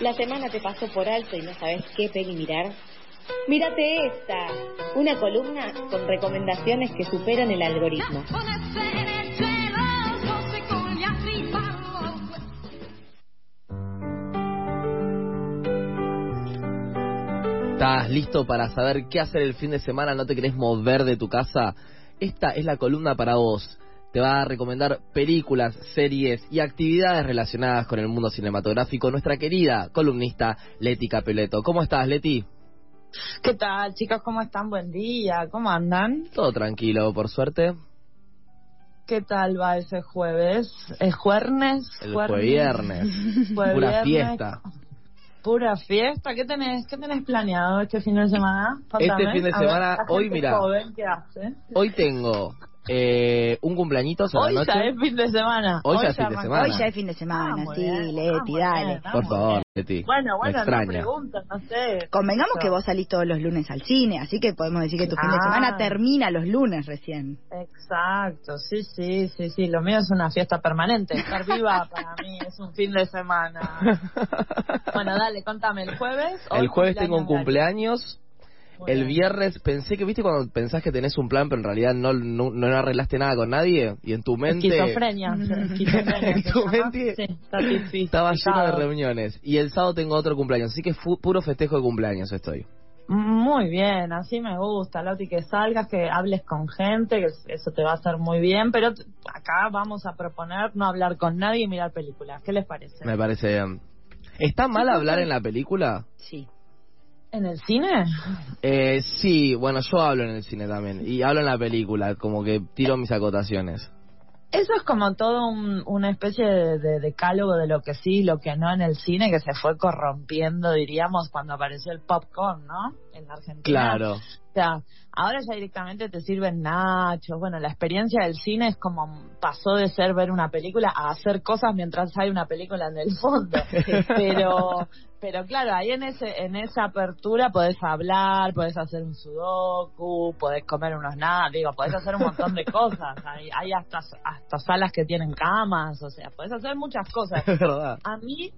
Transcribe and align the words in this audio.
La 0.00 0.14
semana 0.14 0.48
te 0.48 0.60
pasó 0.60 0.86
por 0.88 1.06
alto 1.06 1.36
y 1.36 1.42
no 1.42 1.52
sabes 1.52 1.84
qué 1.94 2.08
peli 2.08 2.34
mirar. 2.34 2.72
Mírate 3.48 4.06
esta, 4.06 4.46
una 4.94 5.20
columna 5.20 5.74
con 5.90 6.08
recomendaciones 6.08 6.90
que 6.92 7.04
superan 7.04 7.50
el 7.50 7.60
algoritmo. 7.60 8.24
¿Estás 17.72 18.10
listo 18.10 18.46
para 18.46 18.70
saber 18.70 19.06
qué 19.10 19.20
hacer 19.20 19.42
el 19.42 19.52
fin 19.52 19.70
de 19.70 19.80
semana? 19.80 20.14
¿No 20.14 20.24
te 20.24 20.34
querés 20.34 20.54
mover 20.54 21.04
de 21.04 21.18
tu 21.18 21.28
casa? 21.28 21.74
Esta 22.18 22.52
es 22.52 22.64
la 22.64 22.78
columna 22.78 23.16
para 23.16 23.34
vos. 23.34 23.78
Te 24.12 24.18
va 24.18 24.40
a 24.40 24.44
recomendar 24.44 24.98
películas, 25.14 25.76
series 25.94 26.44
y 26.50 26.58
actividades 26.58 27.24
relacionadas 27.24 27.86
con 27.86 28.00
el 28.00 28.08
mundo 28.08 28.28
cinematográfico 28.28 29.08
nuestra 29.08 29.36
querida 29.36 29.88
columnista 29.92 30.56
Leti 30.80 31.06
Capeleto. 31.06 31.62
¿Cómo 31.62 31.80
estás, 31.80 32.08
Leti? 32.08 32.44
¿Qué 33.40 33.54
tal, 33.54 33.94
chicos? 33.94 34.20
¿Cómo 34.22 34.40
están? 34.40 34.68
Buen 34.68 34.90
día. 34.90 35.46
¿Cómo 35.48 35.70
andan? 35.70 36.24
Todo 36.34 36.50
tranquilo, 36.52 37.12
por 37.14 37.28
suerte. 37.28 37.74
¿Qué 39.06 39.22
tal 39.22 39.60
va 39.60 39.76
ese 39.76 40.02
jueves? 40.02 40.72
¿Es 40.98 41.14
jueves? 41.14 41.88
El 42.02 42.40
viernes. 42.40 43.08
Pura 43.54 44.02
fiesta. 44.02 44.60
Pura 45.42 45.76
fiesta. 45.76 46.34
¿Qué 46.34 46.44
tenés, 46.44 46.84
¿Qué 46.88 46.96
tenés 46.96 47.24
planeado 47.24 47.80
este 47.80 48.00
fin 48.00 48.16
de 48.16 48.28
semana? 48.28 48.80
Este 48.98 49.32
fin 49.32 49.44
de 49.44 49.52
semana, 49.52 49.98
hoy 50.08 50.30
mira. 50.30 50.58
¿qué 50.96 51.04
hace? 51.04 51.54
Hoy 51.74 51.90
tengo 51.90 52.54
eh, 52.92 53.56
un 53.62 53.76
cumpleañito 53.76 54.24
a 54.24 54.28
Hoy 54.32 54.54
ya 54.66 54.80
es 54.82 54.98
fin 54.98 55.14
de 55.14 55.28
semana. 55.28 55.80
Hoy, 55.84 55.98
ya 56.02 56.08
es 56.08 56.16
fin 56.16 56.28
de 56.28 56.36
semana. 56.36 56.62
Hoy 56.64 56.70
ya 56.76 56.86
es 56.86 56.94
fin 56.94 57.06
de 57.06 57.14
semana, 57.14 57.64
sí, 57.76 57.82
Leti, 57.82 58.58
dale. 58.58 59.00
Por 59.12 59.26
favor, 59.28 59.62
Leti. 59.76 60.02
Bueno, 60.02 60.36
bueno, 60.38 60.64
no 60.64 60.86
pregunto, 60.86 61.38
no 61.48 61.60
sé. 61.68 62.08
Convengamos 62.10 62.56
que 62.60 62.68
vos 62.68 62.84
salís 62.84 63.06
todos 63.06 63.24
los 63.26 63.40
lunes 63.40 63.70
al 63.70 63.82
cine, 63.82 64.18
así 64.18 64.40
que 64.40 64.54
podemos 64.54 64.82
decir 64.82 64.98
que 64.98 65.06
tu 65.06 65.14
fin 65.14 65.30
de 65.30 65.36
semana 65.36 65.76
termina 65.76 66.32
los 66.32 66.48
lunes 66.48 66.86
recién. 66.86 67.38
Exacto, 67.52 68.58
sí, 68.58 68.82
sí, 68.82 69.28
sí, 69.28 69.50
sí. 69.50 69.68
Lo 69.68 69.82
mío 69.82 69.98
es 69.98 70.10
una 70.10 70.28
fiesta 70.30 70.58
permanente. 70.58 71.16
Estar 71.16 71.46
viva 71.46 71.88
para 71.88 72.16
mí 72.20 72.38
es 72.44 72.58
un 72.58 72.74
fin 72.74 72.90
de 72.90 73.06
semana. 73.06 73.60
bueno, 74.94 75.16
dale, 75.16 75.44
contame, 75.44 75.84
¿el 75.84 75.96
jueves? 75.96 76.40
El 76.50 76.66
jueves 76.66 76.96
tengo 76.96 77.18
un 77.18 77.26
cumpleaños 77.26 78.18
el 78.86 79.04
viernes 79.04 79.58
pensé 79.60 79.96
que, 79.96 80.04
viste, 80.04 80.22
cuando 80.22 80.50
pensás 80.52 80.82
que 80.82 80.92
tenés 80.92 81.16
un 81.18 81.28
plan, 81.28 81.48
pero 81.48 81.60
en 81.60 81.64
realidad 81.64 81.94
no, 81.94 82.12
no, 82.12 82.50
no 82.50 82.66
arreglaste 82.66 83.18
nada 83.18 83.36
con 83.36 83.50
nadie, 83.50 83.96
y 84.02 84.12
en 84.12 84.22
tu 84.22 84.36
mente. 84.36 84.68
Esquizofrenia. 84.68 85.34
en 85.34 86.42
tu 86.44 86.66
mente 86.66 87.14
estaba 87.92 88.32
lleno 88.32 88.64
de 88.64 88.72
reuniones. 88.72 89.40
Y 89.42 89.58
el 89.58 89.70
sábado 89.70 89.94
tengo 89.94 90.14
otro 90.14 90.36
cumpleaños, 90.36 90.72
así 90.72 90.82
que 90.82 90.94
puro 91.20 91.42
festejo 91.42 91.76
de 91.76 91.82
cumpleaños 91.82 92.32
estoy. 92.32 92.66
Muy 93.12 93.68
bien, 93.68 94.12
así 94.12 94.40
me 94.40 94.56
gusta, 94.56 95.02
Loti, 95.02 95.26
que 95.26 95.42
salgas, 95.42 95.88
que 95.88 96.08
hables 96.08 96.44
con 96.44 96.68
gente, 96.68 97.18
que 97.18 97.26
eso 97.52 97.72
te 97.72 97.82
va 97.82 97.90
a 97.90 97.94
hacer 97.94 98.18
muy 98.18 98.38
bien, 98.38 98.70
pero 98.70 98.88
acá 98.88 99.68
vamos 99.72 100.06
a 100.06 100.12
proponer 100.12 100.76
no 100.76 100.86
hablar 100.86 101.16
con 101.16 101.36
nadie 101.36 101.64
y 101.64 101.66
mirar 101.66 101.92
películas. 101.92 102.40
¿Qué 102.44 102.52
les 102.52 102.64
parece? 102.66 103.04
Me 103.04 103.18
parece 103.18 103.48
bien. 103.48 103.80
¿Está 104.38 104.68
mal 104.68 104.88
hablar 104.88 105.18
en 105.18 105.28
la 105.28 105.40
película? 105.40 106.06
Sí. 106.16 106.46
¿En 107.32 107.46
el 107.46 107.58
cine? 107.60 108.06
Eh, 108.62 109.02
sí, 109.02 109.54
bueno, 109.54 109.80
yo 109.80 110.00
hablo 110.00 110.24
en 110.24 110.30
el 110.30 110.42
cine 110.42 110.66
también. 110.66 111.06
Y 111.06 111.22
hablo 111.22 111.40
en 111.40 111.46
la 111.46 111.58
película, 111.58 112.16
como 112.16 112.42
que 112.42 112.60
tiro 112.74 112.96
mis 112.96 113.12
acotaciones. 113.12 113.90
Eso 114.52 114.72
es 114.74 114.82
como 114.82 115.14
todo 115.14 115.48
una 115.86 116.10
especie 116.10 116.44
de, 116.44 116.98
decálogo 116.98 117.54
de 117.54 117.68
lo 117.68 117.82
que 117.82 117.94
sí 117.94 118.16
y 118.16 118.24
lo 118.24 118.38
que 118.38 118.56
no 118.56 118.72
en 118.72 118.80
el 118.80 118.96
cine, 118.96 119.30
que 119.30 119.38
se 119.38 119.54
fue 119.54 119.76
corrompiendo, 119.76 120.72
diríamos, 120.72 121.30
cuando 121.30 121.54
apareció 121.54 121.92
el 121.92 122.00
popcorn, 122.00 122.66
¿no? 122.66 122.92
En 123.12 123.28
la 123.28 123.34
Argentina. 123.34 123.62
Claro. 123.62 124.16
Sea, 124.52 124.82
ahora 125.12 125.38
ya 125.40 125.54
directamente 125.54 126.08
te 126.08 126.20
sirven 126.20 126.62
nachos. 126.62 127.38
Bueno, 127.38 127.58
la 127.60 127.68
experiencia 127.68 128.24
del 128.24 128.34
cine 128.34 128.68
es 128.68 128.76
como 128.76 129.30
pasó 129.40 129.74
de 129.74 129.88
ser 129.88 130.14
ver 130.14 130.30
una 130.30 130.48
película 130.48 130.92
a 130.94 131.10
hacer 131.10 131.42
cosas 131.42 131.74
mientras 131.74 132.12
hay 132.18 132.30
una 132.30 132.46
película 132.46 132.88
en 132.88 132.98
el 132.98 133.16
fondo. 133.16 133.58
Pero 134.08 134.88
pero 135.20 135.44
claro, 135.44 135.74
ahí 135.74 135.90
en 135.90 136.02
ese 136.02 136.42
en 136.42 136.56
esa 136.56 136.84
apertura 136.84 137.50
podés 137.50 137.76
hablar, 137.82 138.54
podés 138.54 138.76
hacer 138.78 139.02
un 139.02 139.14
sudoku, 139.14 140.34
podés 140.38 140.64
comer 140.64 140.96
unos 140.96 141.14
nada, 141.16 141.50
digo, 141.52 141.72
podés 141.74 141.94
hacer 141.94 142.14
un 142.16 142.22
montón 142.22 142.54
de 142.54 142.64
cosas. 142.64 143.18
Hay, 143.26 143.50
hay 143.54 143.70
hasta 143.72 143.98
hasta 143.98 144.58
salas 144.58 144.90
que 144.92 145.04
tienen 145.04 145.34
camas, 145.34 146.02
o 146.02 146.08
sea, 146.08 146.30
podés 146.30 146.52
hacer 146.52 146.74
muchas 146.74 147.06
cosas. 147.12 147.44
A 148.02 148.16
mí 148.16 148.50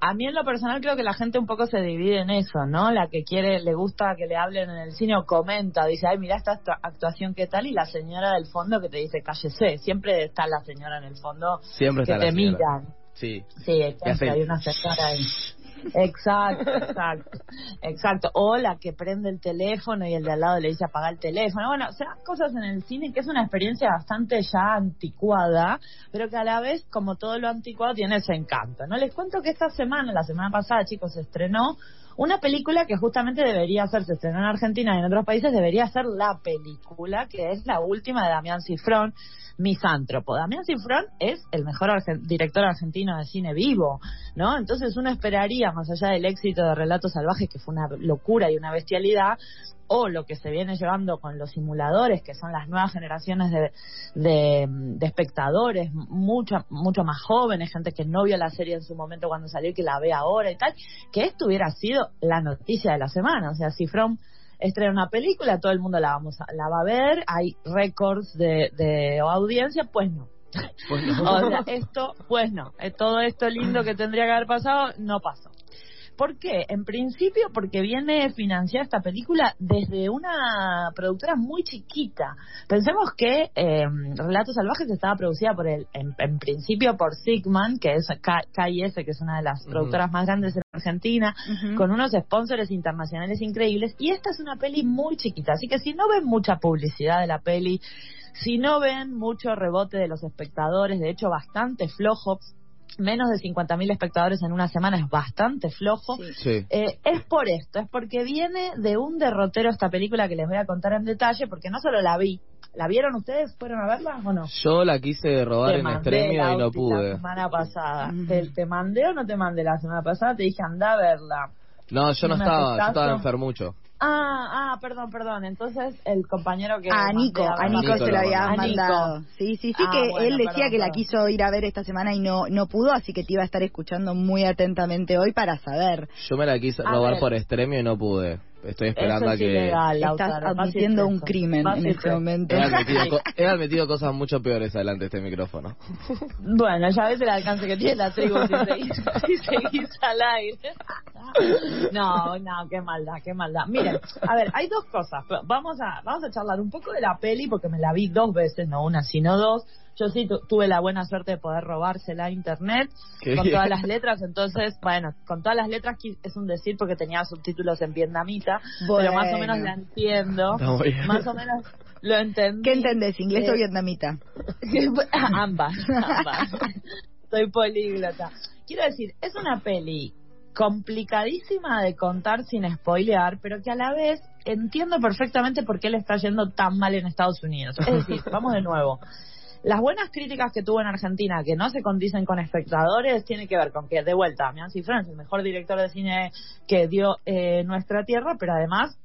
a 0.00 0.14
mí 0.14 0.26
en 0.26 0.34
lo 0.34 0.44
personal 0.44 0.80
creo 0.80 0.96
que 0.96 1.02
la 1.02 1.14
gente 1.14 1.38
un 1.38 1.46
poco 1.46 1.66
se 1.66 1.80
divide 1.80 2.20
en 2.20 2.30
eso, 2.30 2.66
¿no? 2.66 2.90
La 2.90 3.08
que 3.08 3.24
quiere, 3.24 3.60
le 3.60 3.74
gusta 3.74 4.14
que 4.16 4.26
le 4.26 4.36
hablen 4.36 4.68
en 4.70 4.76
el 4.76 4.92
cine 4.92 5.16
o 5.16 5.24
comenta, 5.34 5.84
dice, 5.86 6.06
ay, 6.06 6.18
mira 6.18 6.36
esta 6.36 6.60
actuación 6.80 7.34
qué 7.34 7.48
tal, 7.48 7.66
y 7.66 7.72
la 7.72 7.86
señora 7.86 8.34
del 8.34 8.46
fondo 8.46 8.80
que 8.80 8.88
te 8.88 8.98
dice, 8.98 9.20
cállese. 9.20 9.78
Siempre 9.78 10.24
está 10.26 10.46
la 10.46 10.60
señora 10.64 10.98
en 10.98 11.04
el 11.04 11.16
fondo 11.16 11.58
Siempre 11.62 12.04
que 12.04 12.16
te 12.16 12.30
mira. 12.30 12.82
Sí. 13.14 13.42
Sí, 13.64 13.82
hay 13.82 14.42
una 14.42 14.58
señora 14.60 15.06
ahí. 15.06 15.24
Exacto, 15.92 16.70
exacto, 16.70 17.38
exacto. 17.82 18.30
O 18.32 18.56
la 18.56 18.78
que 18.78 18.94
prende 18.94 19.28
el 19.28 19.38
teléfono 19.38 20.06
y 20.06 20.14
el 20.14 20.24
de 20.24 20.32
al 20.32 20.40
lado 20.40 20.58
le 20.58 20.68
dice 20.68 20.86
apagar 20.86 21.12
el 21.12 21.18
teléfono. 21.18 21.68
Bueno, 21.68 21.88
o 21.90 21.92
sea, 21.92 22.06
cosas 22.24 22.52
en 22.54 22.64
el 22.64 22.82
cine 22.84 23.12
que 23.12 23.20
es 23.20 23.26
una 23.26 23.42
experiencia 23.42 23.90
bastante 23.90 24.40
ya 24.40 24.76
anticuada, 24.76 25.78
pero 26.10 26.30
que 26.30 26.38
a 26.38 26.44
la 26.44 26.60
vez, 26.60 26.86
como 26.90 27.16
todo 27.16 27.38
lo 27.38 27.48
anticuado, 27.48 27.92
tiene 27.92 28.16
ese 28.16 28.32
encanto. 28.32 28.86
No 28.86 28.96
les 28.96 29.14
cuento 29.14 29.42
que 29.42 29.50
esta 29.50 29.68
semana, 29.68 30.10
la 30.12 30.22
semana 30.22 30.48
pasada, 30.50 30.86
chicos, 30.86 31.12
se 31.12 31.20
estrenó 31.20 31.76
una 32.16 32.38
película 32.38 32.86
que 32.86 32.96
justamente 32.96 33.42
debería 33.44 33.86
ser, 33.86 34.04
se 34.04 34.14
estrenó 34.14 34.38
en 34.38 34.44
Argentina 34.44 34.94
y 34.94 34.98
en 34.98 35.04
otros 35.06 35.24
países, 35.24 35.52
debería 35.52 35.86
ser 35.88 36.04
la 36.04 36.40
película, 36.42 37.26
que 37.28 37.52
es 37.52 37.66
la 37.66 37.80
última 37.80 38.24
de 38.24 38.30
Damián 38.30 38.60
Cifrón, 38.60 39.14
misántropo. 39.58 40.34
Damián 40.36 40.64
Cifrón 40.64 41.04
es 41.20 41.42
el 41.52 41.64
mejor 41.64 41.90
director 42.22 42.64
argentino 42.64 43.16
de 43.18 43.24
cine 43.24 43.54
vivo, 43.54 44.00
¿no? 44.34 44.56
Entonces 44.56 44.96
uno 44.96 45.10
esperaría, 45.10 45.72
más 45.72 45.88
allá 45.90 46.12
del 46.12 46.24
éxito 46.24 46.64
de 46.64 46.74
Relatos 46.74 47.12
Salvajes, 47.12 47.48
que 47.48 47.58
fue 47.58 47.74
una 47.74 47.88
locura 47.98 48.50
y 48.50 48.56
una 48.56 48.72
bestialidad, 48.72 49.38
o 49.86 50.08
lo 50.08 50.24
que 50.24 50.36
se 50.36 50.50
viene 50.50 50.76
llevando 50.76 51.18
con 51.18 51.38
los 51.38 51.50
simuladores, 51.50 52.22
que 52.22 52.34
son 52.34 52.52
las 52.52 52.68
nuevas 52.68 52.92
generaciones 52.92 53.50
de, 53.50 53.70
de, 54.14 55.06
espectadores, 55.06 55.92
mucho, 55.92 56.56
mucho 56.70 57.04
más 57.04 57.20
jóvenes, 57.22 57.72
gente 57.72 57.92
que 57.92 58.04
no 58.04 58.24
vio 58.24 58.36
la 58.36 58.50
serie 58.50 58.74
en 58.74 58.82
su 58.82 58.94
momento 58.94 59.28
cuando 59.28 59.48
salió 59.48 59.70
y 59.70 59.74
que 59.74 59.82
la 59.82 59.98
ve 60.00 60.12
ahora 60.12 60.50
y 60.50 60.56
tal, 60.56 60.74
que 61.12 61.24
esto 61.24 61.46
hubiera 61.46 61.70
sido 61.70 62.08
la 62.20 62.40
noticia 62.40 62.92
de 62.92 62.98
la 62.98 63.08
semana. 63.08 63.50
O 63.50 63.54
sea, 63.54 63.70
Cifrón 63.70 64.18
estrena 64.58 64.92
una 64.92 65.08
película, 65.08 65.60
todo 65.60 65.72
el 65.72 65.80
mundo 65.80 66.00
la, 66.00 66.10
vamos 66.10 66.36
la 66.54 66.68
va 66.68 66.80
a 66.80 66.84
ver, 66.84 67.24
hay 67.26 67.56
récords 67.64 68.32
de, 68.34 68.70
de 68.76 69.20
audiencia, 69.20 69.84
pues 69.92 70.10
no. 70.10 70.28
Pues 70.88 71.02
o 71.20 71.48
sea, 71.48 71.62
esto, 71.66 72.14
pues 72.28 72.52
no, 72.52 72.72
eh, 72.78 72.90
todo 72.90 73.20
esto 73.20 73.48
lindo 73.48 73.82
que 73.82 73.94
tendría 73.94 74.24
que 74.24 74.32
haber 74.32 74.46
pasado, 74.46 74.92
no 74.98 75.20
pasó. 75.20 75.50
¿Por 76.16 76.38
qué? 76.38 76.64
En 76.68 76.84
principio 76.84 77.48
porque 77.52 77.80
viene 77.80 78.32
financiada 78.32 78.84
esta 78.84 79.00
película 79.00 79.54
desde 79.58 80.08
una 80.08 80.90
productora 80.94 81.34
muy 81.36 81.64
chiquita. 81.64 82.36
Pensemos 82.68 83.10
que 83.16 83.50
eh, 83.54 83.84
Relatos 84.14 84.54
Salvajes 84.54 84.88
estaba 84.90 85.16
producida 85.16 85.54
por 85.54 85.66
el, 85.66 85.86
en, 85.92 86.38
principio 86.38 86.96
por 86.96 87.14
Sigman, 87.14 87.78
que 87.78 87.94
es 87.94 88.06
KIS, 88.06 88.94
que 88.94 89.10
es 89.10 89.20
una 89.20 89.38
de 89.38 89.42
las 89.42 89.64
productoras 89.64 90.10
más 90.12 90.26
grandes 90.26 90.56
en 90.56 90.62
Argentina, 90.72 91.34
con 91.76 91.90
unos 91.90 92.12
sponsors 92.12 92.70
internacionales 92.70 93.40
increíbles. 93.40 93.94
Y 93.98 94.10
esta 94.10 94.30
es 94.30 94.40
una 94.40 94.56
peli 94.56 94.84
muy 94.84 95.16
chiquita, 95.16 95.52
así 95.52 95.66
que 95.66 95.78
si 95.78 95.94
no 95.94 96.08
ven 96.08 96.24
mucha 96.24 96.56
publicidad 96.56 97.20
de 97.20 97.26
la 97.26 97.40
peli, 97.40 97.80
si 98.34 98.58
no 98.58 98.80
ven 98.80 99.14
mucho 99.14 99.54
rebote 99.54 99.96
de 99.96 100.08
los 100.08 100.22
espectadores, 100.22 101.00
de 101.00 101.10
hecho 101.10 101.28
bastante 101.28 101.88
flojo, 101.88 102.40
menos 102.98 103.28
de 103.30 103.36
50.000 103.36 103.90
espectadores 103.92 104.40
en 104.42 104.52
una 104.52 104.68
semana 104.68 104.98
es 104.98 105.08
bastante 105.08 105.70
flojo. 105.70 106.16
Eh, 106.44 106.98
es 107.04 107.22
por 107.24 107.48
esto, 107.48 107.80
es 107.80 107.88
porque 107.88 108.24
viene 108.24 108.72
de 108.76 108.96
un 108.96 109.18
derrotero 109.18 109.70
esta 109.70 109.88
película 109.88 110.28
que 110.28 110.36
les 110.36 110.48
voy 110.48 110.56
a 110.56 110.66
contar 110.66 110.92
en 110.94 111.04
detalle, 111.04 111.46
porque 111.46 111.70
no 111.70 111.80
solo 111.80 112.00
la 112.00 112.16
vi, 112.18 112.40
¿la 112.74 112.88
vieron 112.88 113.14
ustedes? 113.14 113.54
¿Fueron 113.58 113.80
a 113.80 113.86
verla 113.86 114.20
o 114.24 114.32
no? 114.32 114.44
Yo 114.62 114.84
la 114.84 114.98
quise 114.98 115.44
robar 115.44 115.76
en 115.76 115.86
extremio 115.86 116.52
y 116.52 116.56
no 116.56 116.70
pude. 116.70 117.10
La 117.10 117.16
semana 117.16 117.48
pasada. 117.48 118.12
¿Te, 118.54 118.66
mandé 118.66 119.06
o 119.06 119.12
no 119.12 119.24
te 119.24 119.36
mandé 119.36 119.62
la 119.62 119.78
semana 119.78 120.02
pasada? 120.02 120.34
Te 120.34 120.44
dije 120.44 120.62
anda 120.62 120.92
a 120.92 120.96
verla. 120.96 121.50
No, 121.90 122.12
yo 122.12 122.28
no 122.28 122.34
estaba, 122.34 122.78
yo 122.78 122.86
estaba 122.86 123.12
enfermucho. 123.12 123.74
Ah, 124.00 124.72
ah, 124.74 124.78
perdón, 124.80 125.10
perdón. 125.10 125.44
Entonces 125.44 125.94
el 126.04 126.26
compañero 126.26 126.80
que... 126.80 126.90
A 126.90 127.12
Nico, 127.12 127.44
a 127.44 127.68
Nico 127.68 127.96
se 127.96 128.10
lo 128.10 128.18
había 128.18 128.48
mandado. 128.48 129.20
Sí, 129.38 129.56
sí, 129.56 129.72
sí, 129.72 129.84
ah, 129.86 129.90
que 129.90 130.26
él 130.26 130.36
decía 130.36 130.68
que 130.70 130.78
la 130.78 130.90
quiso 130.90 131.28
ir 131.28 131.42
a 131.42 131.50
ver 131.50 131.64
esta 131.64 131.84
semana 131.84 132.12
y 132.12 132.20
no 132.20 132.46
no 132.48 132.66
pudo, 132.66 132.92
así 132.92 133.12
que 133.12 133.24
te 133.24 133.34
iba 133.34 133.42
a 133.42 133.46
estar 133.46 133.62
escuchando 133.62 134.14
muy 134.14 134.44
atentamente 134.44 135.18
hoy 135.18 135.32
para 135.32 135.58
saber. 135.58 136.08
Yo 136.28 136.36
me 136.36 136.46
la 136.46 136.58
quise 136.58 136.82
robar 136.82 137.18
por 137.18 137.34
extremio 137.34 137.80
y 137.80 137.82
no 137.82 137.96
pude. 137.96 138.40
estoy 138.64 138.88
esperando 138.88 139.30
a 139.30 139.36
que... 139.36 139.68
Estás 139.68 140.42
admitiendo 140.44 141.06
un 141.06 141.20
crimen 141.20 141.66
en 141.66 141.86
este 141.86 142.10
momento. 142.10 142.56
He 143.36 143.46
admitido, 143.46 143.86
cosas 143.86 144.12
mucho 144.12 144.40
peores 144.40 144.74
adelante 144.74 145.00
de 145.00 145.06
este 145.06 145.20
micrófono. 145.20 145.76
Bueno, 146.38 146.90
ya 146.90 147.08
ves 147.08 147.20
el 147.20 147.28
alcance 147.28 147.66
que 147.66 147.76
tiene 147.76 147.96
la 147.96 148.10
tribu 148.10 148.36
si 149.26 149.36
seguís, 149.38 149.90
al 150.02 150.20
aire. 150.36 150.72
No, 151.92 152.38
no, 152.38 152.68
qué 152.68 152.80
maldad, 152.80 153.14
qué 153.22 153.34
maldad. 153.34 153.66
Miren, 153.68 153.98
a 154.22 154.34
ver, 154.34 154.50
hay 154.52 154.68
dos 154.68 154.84
cosas. 154.86 155.24
Vamos 155.44 155.78
a, 155.80 156.02
vamos 156.02 156.24
a 156.24 156.30
charlar 156.30 156.60
un 156.60 156.70
poco 156.70 156.92
de 156.92 157.00
la 157.00 157.18
peli 157.18 157.46
porque 157.46 157.68
me 157.68 157.78
la 157.78 157.92
vi 157.92 158.08
dos 158.08 158.32
veces, 158.32 158.68
no 158.68 158.84
una, 158.84 159.02
sino 159.02 159.36
dos. 159.36 159.64
Yo 159.96 160.08
sí 160.08 160.28
tuve 160.48 160.66
la 160.66 160.80
buena 160.80 161.04
suerte 161.04 161.32
de 161.32 161.38
poder 161.38 161.62
robársela 161.62 162.24
a 162.24 162.30
internet 162.30 162.90
con 163.36 163.48
todas 163.48 163.68
las 163.68 163.84
letras, 163.84 164.22
entonces, 164.22 164.76
bueno, 164.82 165.14
con 165.24 165.40
todas 165.40 165.56
las 165.56 165.68
letras 165.68 165.96
es 166.20 166.36
un 166.36 166.48
decir 166.48 166.76
porque 166.76 166.96
tenía 166.96 167.24
subtítulos 167.24 167.80
en 167.80 167.92
vietnamita, 167.92 168.60
pero 168.88 169.12
más 169.12 169.32
o 169.32 169.38
menos 169.38 169.58
la 169.58 169.74
entiendo. 169.74 170.58
más 171.06 171.24
o 171.28 171.34
menos 171.34 171.64
lo 172.04 172.16
entendí. 172.16 172.62
¿Qué 172.62 172.72
entendés, 172.72 173.18
inglés 173.20 173.48
o 173.48 173.52
eh, 173.52 173.56
vietnamita? 173.56 174.18
ambas, 175.12 175.74
ambas. 175.88 176.50
Soy 177.30 177.50
políglota. 177.50 178.30
Quiero 178.66 178.84
decir, 178.84 179.12
es 179.20 179.34
una 179.36 179.60
peli 179.60 180.12
complicadísima 180.54 181.82
de 181.82 181.94
contar 181.94 182.44
sin 182.44 182.68
spoilear, 182.76 183.38
pero 183.42 183.60
que 183.62 183.70
a 183.70 183.74
la 183.74 183.92
vez 183.92 184.22
entiendo 184.44 184.98
perfectamente 185.00 185.62
por 185.62 185.80
qué 185.80 185.90
le 185.90 185.98
está 185.98 186.16
yendo 186.16 186.50
tan 186.50 186.78
mal 186.78 186.94
en 186.94 187.06
Estados 187.06 187.42
Unidos. 187.42 187.76
Es 187.80 188.06
decir, 188.06 188.20
vamos 188.32 188.52
de 188.52 188.62
nuevo. 188.62 189.00
Las 189.62 189.80
buenas 189.80 190.10
críticas 190.10 190.52
que 190.52 190.62
tuvo 190.62 190.82
en 190.82 190.86
Argentina, 190.86 191.42
que 191.44 191.56
no 191.56 191.70
se 191.70 191.82
condicen 191.82 192.26
con 192.26 192.38
espectadores, 192.38 193.24
tiene 193.24 193.48
que 193.48 193.56
ver 193.56 193.72
con 193.72 193.88
que, 193.88 194.02
de 194.02 194.12
vuelta, 194.12 194.52
Mian 194.52 194.70
Cifrón 194.70 195.00
es 195.00 195.08
el 195.08 195.16
mejor 195.16 195.42
director 195.42 195.80
de 195.80 195.88
cine 195.88 196.32
que 196.68 196.86
dio 196.86 197.16
eh, 197.24 197.64
nuestra 197.64 198.04
tierra, 198.04 198.36
pero 198.38 198.52
además 198.52 198.98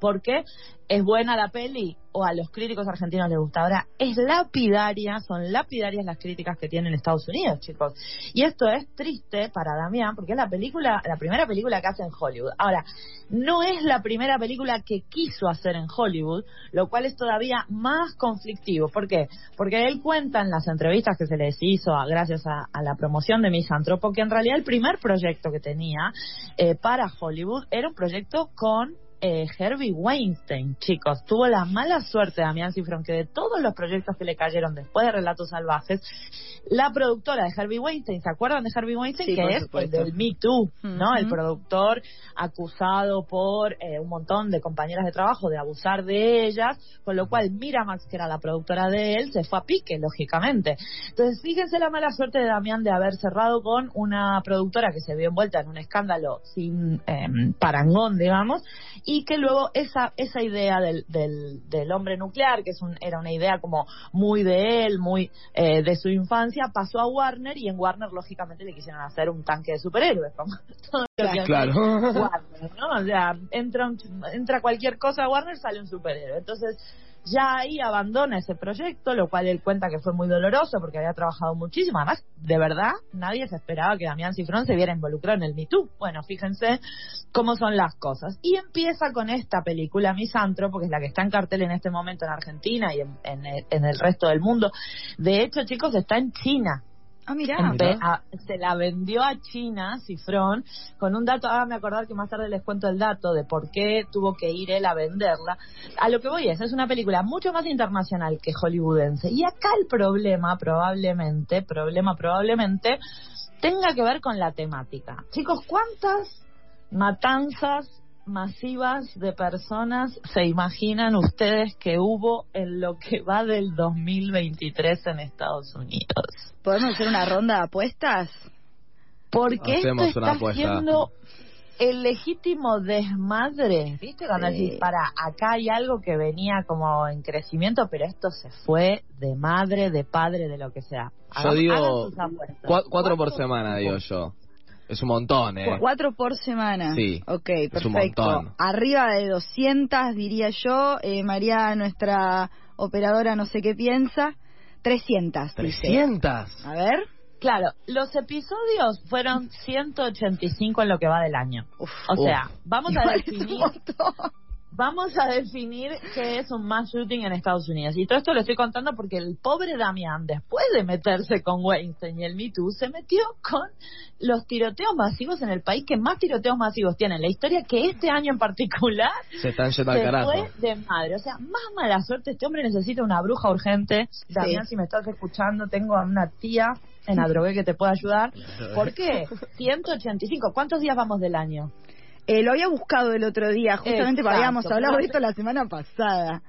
porque 0.00 0.44
es 0.88 1.02
buena 1.02 1.36
la 1.36 1.48
peli 1.48 1.96
o 2.14 2.24
a 2.24 2.34
los 2.34 2.50
críticos 2.50 2.86
argentinos 2.86 3.30
les 3.30 3.38
gusta. 3.38 3.62
Ahora, 3.62 3.86
es 3.98 4.16
lapidaria, 4.18 5.20
son 5.20 5.50
lapidarias 5.50 6.04
las 6.04 6.18
críticas 6.18 6.58
que 6.58 6.68
tienen 6.68 6.92
Estados 6.92 7.26
Unidos, 7.28 7.60
chicos. 7.60 7.94
Y 8.34 8.42
esto 8.42 8.68
es 8.68 8.86
triste 8.94 9.48
para 9.48 9.74
Damián 9.74 10.14
porque 10.14 10.32
es 10.32 10.36
la 10.36 10.50
película, 10.50 11.00
la 11.06 11.16
primera 11.16 11.46
película 11.46 11.80
que 11.80 11.86
hace 11.86 12.02
en 12.02 12.10
Hollywood. 12.18 12.50
Ahora, 12.58 12.84
no 13.30 13.62
es 13.62 13.82
la 13.82 14.02
primera 14.02 14.38
película 14.38 14.82
que 14.84 15.00
quiso 15.08 15.48
hacer 15.48 15.76
en 15.76 15.86
Hollywood, 15.96 16.44
lo 16.72 16.90
cual 16.90 17.06
es 17.06 17.16
todavía 17.16 17.64
más 17.70 18.14
conflictivo. 18.16 18.88
¿Por 18.88 19.08
qué? 19.08 19.28
Porque 19.56 19.86
él 19.86 20.02
cuenta 20.02 20.42
en 20.42 20.50
las 20.50 20.68
entrevistas 20.68 21.16
que 21.18 21.26
se 21.26 21.38
les 21.38 21.56
hizo 21.60 21.92
gracias 22.06 22.42
a, 22.46 22.82
la 22.82 22.96
promoción 22.96 23.40
de 23.40 23.50
Misantropo 23.50 24.12
que 24.12 24.20
en 24.20 24.30
realidad 24.30 24.56
el 24.56 24.64
primer 24.64 24.98
proyecto 24.98 25.50
que 25.50 25.60
tenía 25.60 26.12
eh, 26.58 26.74
para 26.74 27.06
Hollywood 27.18 27.64
era 27.70 27.88
un 27.88 27.94
proyecto 27.94 28.50
con 28.54 28.96
eh, 29.22 29.46
Herbie 29.56 29.92
Weinstein, 29.92 30.76
chicos. 30.80 31.24
Tuvo 31.24 31.46
la 31.46 31.64
mala 31.64 32.00
suerte, 32.00 32.42
Damián 32.42 32.72
Cifrón, 32.72 33.04
que 33.04 33.12
de 33.12 33.24
todos 33.24 33.60
los 33.62 33.72
proyectos 33.72 34.16
que 34.18 34.24
le 34.24 34.34
cayeron 34.34 34.74
después 34.74 35.06
de 35.06 35.12
Relatos 35.12 35.48
Salvajes, 35.48 36.02
la 36.68 36.90
productora 36.92 37.44
de 37.44 37.50
Herbie 37.56 37.78
Weinstein, 37.78 38.20
¿se 38.20 38.28
acuerdan 38.28 38.64
de 38.64 38.70
Herbie 38.74 38.96
Weinstein? 38.96 39.36
que 39.36 39.56
es 39.56 39.66
el 39.72 39.90
del 39.90 40.12
Me 40.14 40.34
Too, 40.38 40.70
¿no? 40.82 41.14
El 41.16 41.28
productor 41.28 42.02
acusado 42.34 43.24
por 43.24 43.74
eh, 43.74 44.00
un 44.00 44.08
montón 44.08 44.50
de 44.50 44.60
compañeras 44.60 45.04
de 45.04 45.12
trabajo 45.12 45.48
de 45.48 45.56
abusar 45.56 46.04
de 46.04 46.46
ellas, 46.46 46.78
con 47.04 47.14
lo 47.14 47.28
cual 47.28 47.52
Miramax, 47.52 48.06
que 48.06 48.16
era 48.16 48.26
la 48.26 48.38
productora 48.38 48.88
de 48.88 49.14
él, 49.14 49.32
se 49.32 49.44
fue 49.44 49.60
a 49.60 49.62
pique, 49.62 49.98
lógicamente. 49.98 50.76
Entonces, 51.10 51.40
fíjense 51.42 51.78
la 51.78 51.90
mala 51.90 52.10
suerte 52.10 52.40
de 52.40 52.46
Damián 52.46 52.82
de 52.82 52.90
haber 52.90 53.14
cerrado 53.14 53.62
con 53.62 53.90
una 53.94 54.40
productora 54.44 54.90
que 54.92 55.00
se 55.00 55.14
vio 55.14 55.28
envuelta 55.28 55.60
en 55.60 55.68
un 55.68 55.76
escándalo 55.76 56.40
sin 56.54 57.00
em, 57.06 57.52
parangón, 57.54 58.18
digamos, 58.18 58.62
y 59.04 59.11
que 59.24 59.36
luego 59.36 59.70
esa 59.74 60.12
esa 60.16 60.42
idea 60.42 60.80
del, 60.80 61.04
del, 61.08 61.92
hombre 61.92 62.16
nuclear, 62.16 62.62
que 62.62 62.70
es 62.70 62.82
un, 62.82 62.96
era 63.00 63.18
una 63.18 63.32
idea 63.32 63.58
como 63.60 63.86
muy 64.12 64.42
de 64.42 64.86
él, 64.86 64.98
muy 64.98 65.30
eh, 65.54 65.82
de 65.82 65.96
su 65.96 66.08
infancia, 66.08 66.70
pasó 66.72 66.98
a 66.98 67.06
Warner 67.06 67.56
y 67.56 67.68
en 67.68 67.78
Warner 67.78 68.10
lógicamente 68.12 68.64
le 68.64 68.74
quisieron 68.74 69.02
hacer 69.02 69.28
un 69.28 69.44
tanque 69.44 69.72
de 69.72 69.78
superhéroes, 69.78 70.32
como 70.34 70.52
todo 70.90 71.06
claro. 71.44 71.72
Warner, 71.74 72.70
¿no? 72.78 73.00
O 73.00 73.04
sea, 73.04 73.36
entra, 73.50 73.90
entra 74.32 74.60
cualquier 74.60 74.98
cosa 74.98 75.24
a 75.24 75.28
Warner, 75.28 75.56
sale 75.58 75.80
un 75.80 75.86
superhéroe. 75.86 76.38
Entonces, 76.38 76.76
ya 77.24 77.56
ahí 77.58 77.78
abandona 77.80 78.38
ese 78.38 78.54
proyecto, 78.54 79.14
lo 79.14 79.28
cual 79.28 79.46
él 79.46 79.62
cuenta 79.62 79.88
que 79.88 80.00
fue 80.00 80.12
muy 80.12 80.28
doloroso 80.28 80.78
porque 80.80 80.98
había 80.98 81.12
trabajado 81.12 81.54
muchísimo. 81.54 81.98
Además, 81.98 82.24
de 82.36 82.58
verdad, 82.58 82.92
nadie 83.12 83.46
se 83.48 83.56
esperaba 83.56 83.96
que 83.96 84.06
Damián 84.06 84.34
Cifrón 84.34 84.66
se 84.66 84.74
viera 84.74 84.92
involucrado 84.92 85.36
en 85.36 85.44
el 85.44 85.54
Me 85.54 85.66
Too. 85.66 85.88
Bueno, 85.98 86.22
fíjense 86.22 86.80
cómo 87.32 87.56
son 87.56 87.76
las 87.76 87.94
cosas. 87.96 88.38
Y 88.42 88.56
empieza 88.56 89.12
con 89.12 89.30
esta 89.30 89.62
película 89.62 90.14
Misantro, 90.14 90.70
porque 90.70 90.86
es 90.86 90.90
la 90.90 91.00
que 91.00 91.06
está 91.06 91.22
en 91.22 91.30
cartel 91.30 91.62
en 91.62 91.70
este 91.70 91.90
momento 91.90 92.24
en 92.24 92.32
Argentina 92.32 92.94
y 92.94 93.00
en, 93.00 93.16
en 93.24 93.84
el 93.84 93.98
resto 93.98 94.28
del 94.28 94.40
mundo. 94.40 94.70
De 95.18 95.42
hecho, 95.42 95.64
chicos, 95.64 95.94
está 95.94 96.18
en 96.18 96.32
China 96.32 96.82
Ah, 97.24 97.34
mira. 97.34 98.22
se 98.46 98.58
la 98.58 98.74
vendió 98.74 99.22
a 99.22 99.38
China, 99.40 99.98
Cifrón, 100.04 100.64
con 100.98 101.14
un 101.14 101.24
dato, 101.24 101.46
hágame 101.46 101.76
acordar 101.76 102.06
que 102.08 102.14
más 102.14 102.28
tarde 102.28 102.48
les 102.48 102.62
cuento 102.62 102.88
el 102.88 102.98
dato 102.98 103.32
de 103.32 103.44
por 103.44 103.70
qué 103.70 104.04
tuvo 104.10 104.34
que 104.34 104.50
ir 104.50 104.70
él 104.72 104.84
a 104.84 104.94
venderla. 104.94 105.56
A 106.00 106.08
lo 106.08 106.20
que 106.20 106.28
voy 106.28 106.48
es, 106.48 106.60
es 106.60 106.72
una 106.72 106.88
película 106.88 107.22
mucho 107.22 107.52
más 107.52 107.64
internacional 107.66 108.38
que 108.42 108.52
hollywoodense. 108.52 109.30
Y 109.30 109.44
acá 109.44 109.68
el 109.80 109.86
problema, 109.86 110.58
probablemente, 110.58 111.62
problema 111.62 112.16
probablemente, 112.16 112.98
tenga 113.60 113.94
que 113.94 114.02
ver 114.02 114.20
con 114.20 114.38
la 114.38 114.52
temática. 114.52 115.24
Chicos, 115.30 115.60
¿cuántas 115.66 116.44
matanzas 116.90 118.01
masivas 118.26 119.06
de 119.18 119.32
personas 119.32 120.18
se 120.32 120.44
imaginan 120.44 121.16
ustedes 121.16 121.76
que 121.76 121.98
hubo 121.98 122.46
en 122.52 122.80
lo 122.80 122.96
que 122.98 123.20
va 123.22 123.44
del 123.44 123.74
2023 123.74 125.06
en 125.06 125.20
Estados 125.20 125.74
Unidos? 125.74 126.54
¿Podemos 126.62 126.94
hacer 126.94 127.08
una 127.08 127.24
ronda 127.24 127.56
de 127.56 127.62
apuestas? 127.64 128.30
Porque 129.30 129.80
esto 129.80 130.04
está 130.04 130.36
siendo 130.52 131.10
el 131.78 132.02
legítimo 132.02 132.80
desmadre. 132.80 133.98
¿Viste? 134.00 134.26
Cuando 134.26 134.48
decís, 134.48 134.78
para, 134.78 135.08
acá 135.08 135.52
hay 135.54 135.68
algo 135.68 136.00
que 136.00 136.16
venía 136.16 136.64
como 136.66 137.08
en 137.08 137.22
crecimiento, 137.22 137.88
pero 137.90 138.04
esto 138.06 138.30
se 138.30 138.50
fue 138.64 139.02
de 139.18 139.34
madre, 139.34 139.90
de 139.90 140.04
padre, 140.04 140.48
de 140.48 140.58
lo 140.58 140.70
que 140.72 140.82
sea. 140.82 141.12
yo 141.42 141.54
digo 141.54 142.10
cuatro 142.88 143.16
por 143.16 143.32
semana, 143.32 143.76
digo 143.76 143.96
yo. 143.96 144.34
Es 144.92 145.02
un 145.02 145.08
montón, 145.08 145.56
¿eh? 145.56 145.78
Cuatro 145.80 146.12
por 146.12 146.36
semana. 146.36 146.94
Sí. 146.94 147.22
Ok, 147.26 147.48
perfecto. 147.72 148.54
Arriba 148.58 149.06
de 149.14 149.26
200, 149.28 150.14
diría 150.14 150.50
yo. 150.50 150.98
Eh, 151.02 151.22
María, 151.24 151.74
nuestra 151.74 152.50
operadora, 152.76 153.34
no 153.34 153.46
sé 153.46 153.62
qué 153.62 153.74
piensa. 153.74 154.34
300. 154.82 155.54
300. 155.54 156.66
A 156.66 156.72
ver. 156.74 157.08
Claro, 157.40 157.70
los 157.86 158.14
episodios 158.14 159.02
fueron 159.08 159.48
185 159.64 160.82
en 160.82 160.88
lo 160.90 160.98
que 160.98 161.08
va 161.08 161.22
del 161.22 161.34
año. 161.36 161.64
o 161.78 162.16
sea, 162.16 162.50
vamos 162.66 162.92
a 162.94 163.12
definir 163.12 163.58
vamos 164.72 165.12
a 165.18 165.26
definir 165.26 165.92
qué 166.14 166.38
es 166.38 166.50
un 166.50 166.64
mass 166.64 166.90
shooting 166.92 167.24
en 167.24 167.32
Estados 167.32 167.68
Unidos. 167.68 167.96
Y 167.96 168.06
todo 168.06 168.18
esto 168.18 168.32
lo 168.32 168.40
estoy 168.40 168.56
contando 168.56 168.92
porque 168.94 169.18
el 169.18 169.36
pobre 169.36 169.76
Damián, 169.76 170.26
después 170.26 170.64
de 170.74 170.82
meterse 170.82 171.42
con 171.42 171.64
Weinstein 171.64 172.18
y 172.18 172.24
el 172.24 172.34
Me 172.34 172.50
Too, 172.50 172.70
se 172.70 172.88
metió 172.88 173.20
con 173.42 173.68
los 174.18 174.46
tiroteos 174.46 174.94
masivos 174.96 175.42
en 175.42 175.50
el 175.50 175.62
país 175.62 175.84
que 175.86 175.96
más 175.96 176.18
tiroteos 176.18 176.56
masivos 176.56 176.96
tienen. 176.96 177.20
La 177.20 177.28
historia 177.28 177.62
que 177.62 177.86
este 177.86 178.10
año 178.10 178.32
en 178.32 178.38
particular 178.38 179.10
se 179.40 179.50
están 179.50 179.70
yendo 179.70 179.92
al 179.92 180.02
carajo. 180.02 180.32
fue 180.32 180.50
de 180.58 180.76
madre. 180.76 181.16
O 181.16 181.18
sea, 181.18 181.38
más 181.38 181.62
mala 181.74 182.00
suerte. 182.02 182.32
Este 182.32 182.46
hombre 182.46 182.62
necesita 182.62 183.02
una 183.02 183.20
bruja 183.20 183.50
urgente. 183.50 184.08
Damián, 184.28 184.66
si 184.66 184.76
me 184.76 184.84
estás 184.84 185.06
escuchando, 185.06 185.66
tengo 185.66 185.96
a 185.96 186.04
una 186.04 186.30
tía 186.40 186.74
en 187.06 187.18
Adrogué 187.20 187.52
que 187.52 187.64
te 187.64 187.74
pueda 187.74 187.92
ayudar. 187.92 188.32
¿Por 188.74 188.94
qué? 188.94 189.26
185. 189.56 190.52
¿Cuántos 190.54 190.80
días 190.80 190.96
vamos 190.96 191.20
del 191.20 191.34
año? 191.34 191.72
Eh, 192.32 192.42
lo 192.42 192.52
había 192.52 192.66
buscado 192.66 193.12
el 193.12 193.24
otro 193.24 193.50
día, 193.50 193.76
justamente 193.76 194.22
porque 194.22 194.36
habíamos 194.36 194.64
hablado 194.64 194.96
de 194.96 195.04
esto 195.04 195.20
la 195.20 195.34
semana 195.34 195.66
pasada 195.66 196.40